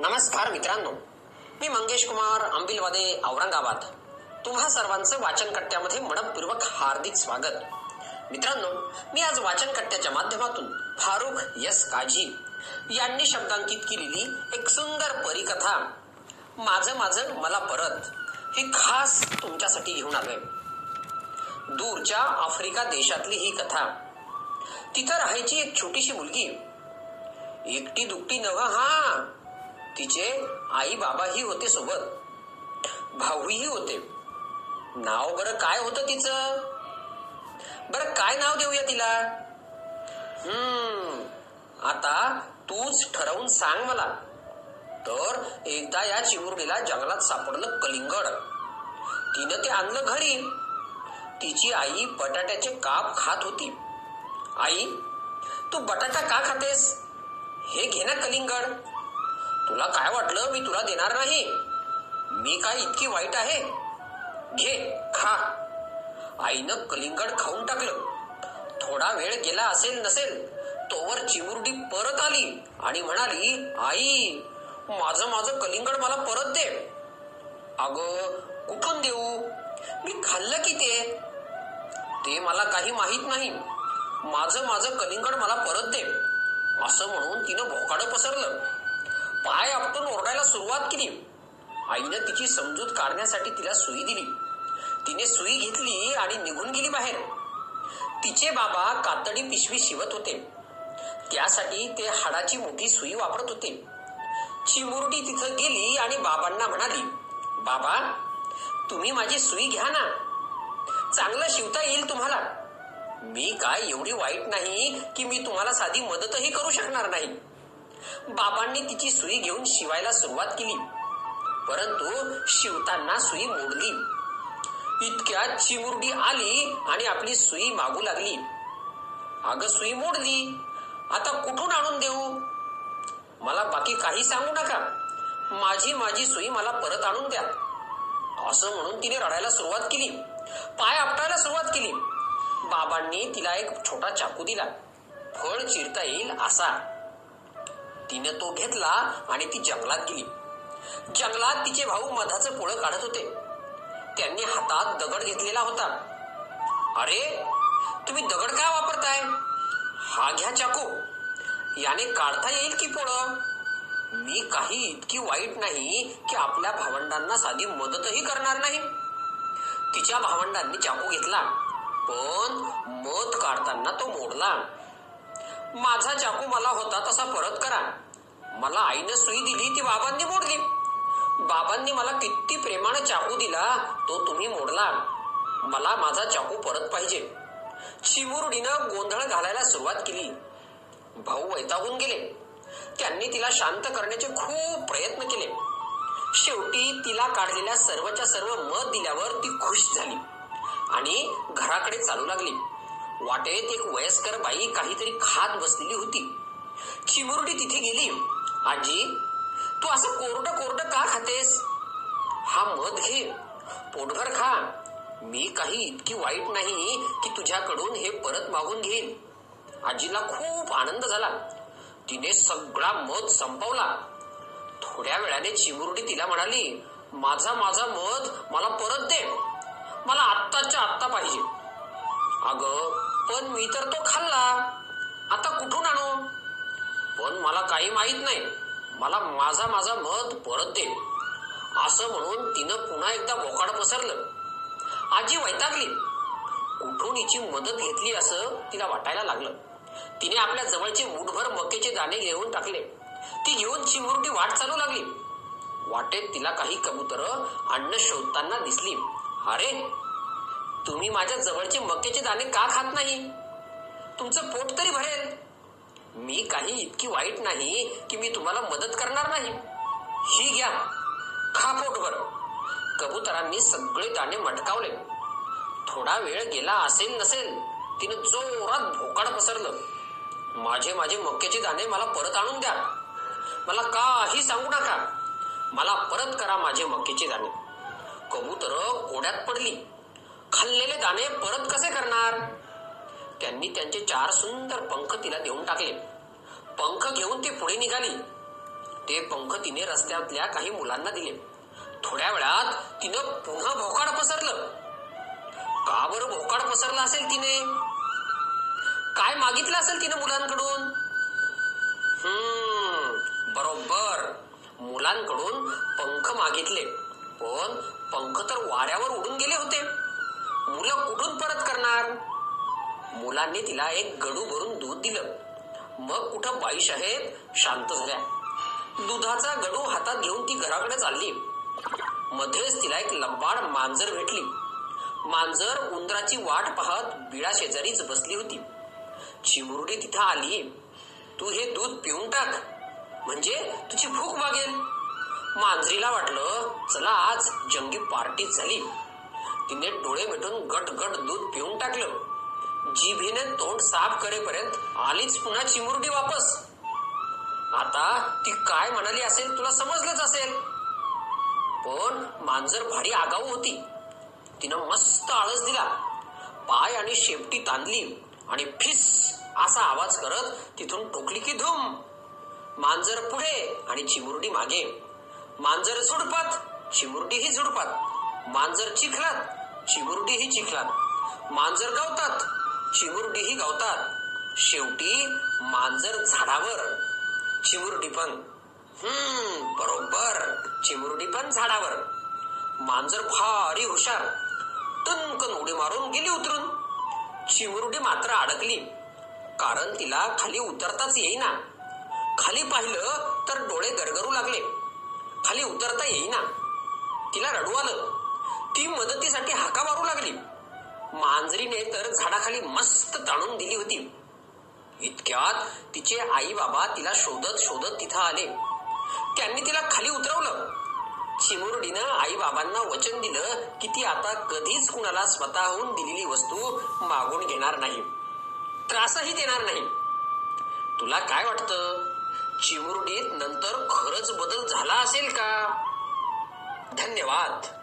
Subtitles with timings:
[0.00, 0.92] नमस्कार मित्रांनो.
[1.60, 3.76] मी मंगेश कुमार अंबिलवादे औरंगाबाद.
[4.46, 7.56] तुम्हा सर्वांचं वाचन कट्ट्यामध्ये मनपूर्वक हार्दिक स्वागत.
[8.30, 12.36] मित्रांनो मी आज वाचन कट्ट्याच्या माध्यमातून फारुख यस काजी
[12.90, 15.90] यांनी शब्दांकित केलेली एक सुंदर परिकथा
[16.58, 18.00] माझं माझं मला परत
[18.58, 20.36] ही खास तुमच्यासाठी घेऊन आलोय.
[21.70, 23.88] दूरच्या आफ्रिका देशातली ही कथा.
[24.96, 26.44] तिथं राहायची एक छोटीशी मुलगी.
[27.66, 29.24] एकटी दुकटी नव हा.
[29.98, 32.00] तिचे आई बाबाही होते सोबत.
[33.14, 33.96] भाऊही होते.
[34.96, 36.56] नाव बरं काय होतं तिचं?
[37.90, 39.12] बरं काय नाव देऊया तिला?
[40.44, 41.24] हम्म
[41.86, 44.06] आता तूच ठरवून सांग मला.
[45.06, 48.26] तर एकदा या चिमुरडीला जंगलात सापडलं कलिंगड.
[49.36, 50.50] तिनं ते आणलं घरी.
[51.42, 53.78] तिची आई बटाट्याचे काप खात होती.
[54.56, 54.86] आई
[55.72, 57.04] तू बटाटा का खातेस?
[57.68, 58.64] हे घे ना कलिंगड.
[59.68, 60.50] तुला काय वाटलं?
[60.50, 61.44] मी तुला देणार नाही.
[62.30, 63.62] मी काय इतकी वाईट आहे?
[64.54, 65.64] घे खा.
[66.42, 67.92] आईनं कलिंगड खाऊन टाकलं.
[68.82, 70.58] थोडा वेळ गेला असेल नसेल
[70.90, 74.40] तोवर चिमुरडी परत आली आणि म्हणाली आई
[74.88, 76.92] माझं माझं कलिंगड मला परत दे.
[77.78, 77.94] अग
[78.68, 79.38] कुठून देऊ?
[80.04, 81.20] मी खाल्लं की ते?
[82.26, 83.50] ते मला काही माहीत नाही.
[84.24, 86.02] माझं माझं कलिंगड मला परत दे.
[86.84, 88.58] असं म्हणून तिनं भोकाडं पसरलं.
[89.48, 91.24] पाय आपटून ओरडायला सुरुवात केली.
[91.88, 94.24] आईनं तिची समजूत काढण्यासाठी तिला सुई दिली.
[95.06, 97.16] तिने सुई घेतली आणि निघून गेली बाहेर.
[98.24, 100.50] तिचे बाबा कातडी पिशवी शिवत होते.
[101.32, 103.84] त्यासाठी ते हाडाची मोठी सुई वापरत होते.
[104.66, 107.02] चिमुरडी तिथं गेली आणि बाबांना म्हणाली
[107.58, 108.18] बाबा
[108.90, 110.08] तुम्ही माझी सुई घ्या ना.
[111.16, 112.40] चांगलं शिवता येईल तुम्हाला.
[113.22, 117.36] मी काय एवढी वाईट नाही की मी तुम्हाला साधी मदतही करू शकणार नाही.
[118.28, 120.74] बाबांनी तिची सुई घेऊन शिवायला सुरुवात केली.
[121.68, 124.04] परंतु शिवताना सुई मोडली.
[125.06, 128.36] इतक्यात चिमुरडी आली आणि आपली सुई मागू लागली.
[129.44, 130.58] अग सुई मोडली.
[131.10, 132.38] आता कुठून आणून देऊ?
[133.44, 135.04] मला बाकी काही सांगू नका.
[135.50, 137.42] माझी माझी सुई मला परत आणून द्या.
[138.50, 140.08] असं म्हणून तिने रडायला सुरुवात केली.
[140.78, 141.92] पाय आपटायला सुरुवात केली.
[142.64, 144.64] बाबांनी तिला एक छोटा चाकू दिला.
[145.36, 146.94] फळ चिरता येईल असा.
[148.10, 150.22] तिने तो घेतला आणि ती जंगलात गेली.
[151.16, 153.34] जंगलात तिचे भाऊ मधाचं पोळं काढत होते.
[154.18, 155.84] त्यांनी हातात दगड घेतलेला होता.
[156.96, 157.44] अरे
[158.08, 159.20] तुम्ही दगड काय वापरताय?
[160.00, 160.90] हा घ्या चाकू.
[161.80, 163.34] याने काढता येईल की पोळं?
[164.12, 168.78] मी काही इतकी वाईट नाही की आपल्या भावंडांना साधी मदतही करणार नाही.
[169.94, 171.40] तिच्या भावंडांनी चाकू घेतला
[172.08, 172.52] पण
[172.92, 174.54] मध काढताना तो मोडला.
[175.74, 177.92] माझा चाकू मला होता तसा परत करा.
[178.58, 180.56] मला आईनं सुई दिली ती बाबांनी मोडली.
[181.40, 184.92] बाबांनी मला किती प्रेमानं चाकू दिला तो तुम्ही मोडला.
[185.62, 187.34] मला माझा चाकू परत पाहिजे.
[188.04, 190.30] चिमुरडीनं गोंधळ घालायला सुरुवात केली.
[191.16, 192.48] भाऊ वैतागून गेले.
[192.98, 195.54] त्यांनी तिला शांत करण्याचे खूप प्रयत्न केले.
[196.34, 200.16] शेवटी तिला काढलेल्या सर्वच्या सर्व मत दिल्यावर ती खुश झाली
[200.90, 202.50] आणि घराकडे चालू लागली.
[203.22, 206.36] वाटेत एक वयस्कर बाई काहीतरी खात बसलेली होती.
[207.08, 208.10] चिमुरडी तिथे गेली.
[208.66, 209.18] आजी
[209.82, 211.60] तू असं कोरड कोरड का खातेस?
[212.46, 213.32] हा मध घे.
[213.94, 214.82] पोटभर खा.
[215.22, 219.16] मी काही इतकी वाईट नाही की तुझ्याकडून हे परत मागून घेईन.
[219.84, 221.28] आजीला खूप आनंद झाला.
[222.10, 223.96] तिने सगळा मध संपवला.
[224.82, 229.36] थोड्या वेळाने चिमुरडी तिला म्हणाली माझा माझा मध मला परत दे.
[230.06, 231.57] मला आत्ताच्या आत्ता पाहिजे.
[232.42, 232.88] अग
[233.28, 234.70] पण मी तर तो खाल्ला.
[235.30, 236.26] आता कुठून आणू?
[237.18, 238.46] पण मला काही माहीत नाही.
[238.98, 241.00] मला माझा माझा मत परत दे.
[241.86, 244.24] असं म्हणून तिनं पुन्हा एकदा बोकाड पसरलं.
[245.12, 245.86] आजी वैतागली.
[246.80, 249.52] कुठून हिची मदत घेतली असं तिला वाटायला लागलं.
[250.22, 252.82] तिने आपल्या जवळचे मुठभर मक्याचे दाणे घेऊन टाकले.
[253.46, 255.02] ती घेऊन चिमुरटी वाट चालू लागली.
[255.86, 258.94] वाटेत तिला काही कबुतर अन्न शोधताना दिसली.
[259.46, 259.92] अरे
[260.88, 263.28] तुम्ही माझ्या जवळचे मक्याचे दाणे का खात नाही?
[264.18, 265.36] तुमचं पोट तरी भरेल.
[266.14, 269.52] मी काही इतकी वाईट नाही की मी तुम्हाला मदत करणार नाही.
[270.08, 270.70] ही घ्या.
[271.54, 272.12] खा पोटभर.
[273.00, 274.88] कबुतरांनी सगळे दाणे मटकावले.
[275.88, 277.58] थोडा वेळ गेला असेल नसेल
[278.00, 279.72] तिनं जोरात भोकाड पसरलं.
[280.54, 282.74] माझे माझे मक्याचे दाणे मला परत आणून द्या.
[283.66, 285.18] मला काही सांगू नका.
[285.72, 287.48] मला परत करा माझे मक्याचे दाणे.
[288.32, 288.78] कबूतर
[289.12, 289.76] कोड्यात पडली.
[290.52, 292.38] खाल्लेले दाणे परत कसे करणार?
[293.40, 295.92] त्यांनी त्यांचे चार सुंदर पंख तिला देऊन टाकले.
[296.78, 298.16] पंख घेऊन ती पुढे निघाली.
[299.08, 301.58] ते पंख तिने रस्त्यातल्या काही मुलांना दिले.
[302.04, 304.66] थोड्या वेळात तिनं पुन्हा भोकाड पसरलं.
[305.84, 307.64] का बरं भोकाड पसरला असेल तिने?
[309.16, 310.82] काय मागितलं असेल तिनं मुलांकडून?
[312.24, 313.18] हम्म
[313.54, 314.32] बरोबर.
[314.80, 316.84] मुलांकडून पंख मागितले.
[317.40, 317.80] पण
[318.12, 320.07] पंख तर वाऱ्यावर उडून गेले होते.
[320.68, 322.12] मुलं कुठून परत करणार?
[323.14, 325.22] मुलांनी तिला एक गडू भरून दूध दिलं.
[325.98, 328.18] मग कुठं बाईशाहेब शांत झाल्या.
[329.00, 331.32] दुधाचा गडू हातात घेऊन ती घराकडे चालली.
[332.32, 334.40] मध्येच तिला एक लंबाड मांजर भेटली.
[335.24, 338.60] मांजर उंदराची वाट पाहत बिळा शेजारीच बसली होती.
[339.44, 340.62] चिमुरडी तिथं आली.
[341.40, 342.54] तू हे दूध पिऊन टाक.
[343.26, 344.70] म्हणजे तुझी भूक भागेल
[345.56, 348.80] मांजरीला वाटलं चला आज जंगी पार्टीच झाली.
[349.70, 352.08] तिने डोळे मिटून गट गट दूध पिऊन टाकलं.
[352.96, 356.64] जिभेने तोंड साफ करेपर्यंत आलीच पुन्हा चिमुरडी वापस.
[357.72, 360.60] आता ती काय म्हणाली असेल तुला समजलंच असेल.
[361.86, 363.82] पण मांजर भारी आगाऊ होती.
[364.62, 365.84] तिनं मस्त आळस दिला.
[366.68, 372.02] पाय आणि शेपटी तांदली आणि फिस असा आवाज करत तिथून टोकली की धूम.
[372.78, 375.02] मांजर पुढे आणि चिमुरडी मागे.
[375.58, 376.58] मांजर झुडपात
[376.94, 378.07] चिमुरडीही झुडपात.
[378.48, 379.44] मांजर चिखलात
[379.88, 380.84] चिमुरडीही चिखलात.
[381.52, 382.40] मांजर गावतात
[382.94, 384.08] चिमुरडीही गावतात.
[384.56, 385.26] शेवटी
[385.60, 386.94] मांजर झाडावर.
[387.64, 388.30] चिमुरडी पण.
[389.04, 390.54] हम्म बरोबर.
[390.84, 391.92] चिमुरडी पण झाडावर.
[392.80, 394.22] मांजर भारी हुशार.
[395.06, 396.68] टनकन उडी मारून गेली उतरून.
[397.46, 398.76] चिमुरडी मात्र अडकली.
[399.60, 401.60] कारण तिला खाली उतरताच येईना.
[402.38, 404.60] खाली पाहिलं तर डोळे गरगरू लागले.
[405.44, 406.40] खाली उतरता येईना.
[407.34, 408.17] तिला रडू आलं.
[408.76, 410.32] ती मदतीसाठी हाका मारू लागली.
[411.12, 414.12] मांजरीने तर झाडाखाली मस्त ताणून दिली होती.
[415.00, 415.54] इतक्यात
[415.94, 418.46] तिचे आई बाबा तिला शोधत शोधत तिथं आले.
[419.36, 420.72] त्यांनी तिला खाली उतरवलं.
[421.40, 427.78] चिमुरडीनं आई बाबांना वचन दिलं की ती आता कधीच कुणाला स्वतःहून दिलेली वस्तू मागून घेणार
[427.78, 428.02] नाही.
[428.90, 429.80] त्रासही देणार नाही.
[431.00, 432.04] तुला काय वाटतं?
[432.62, 435.82] चिमुरडीत नंतर खरंच बदल झाला असेल का?
[436.92, 437.77] धन्यवाद.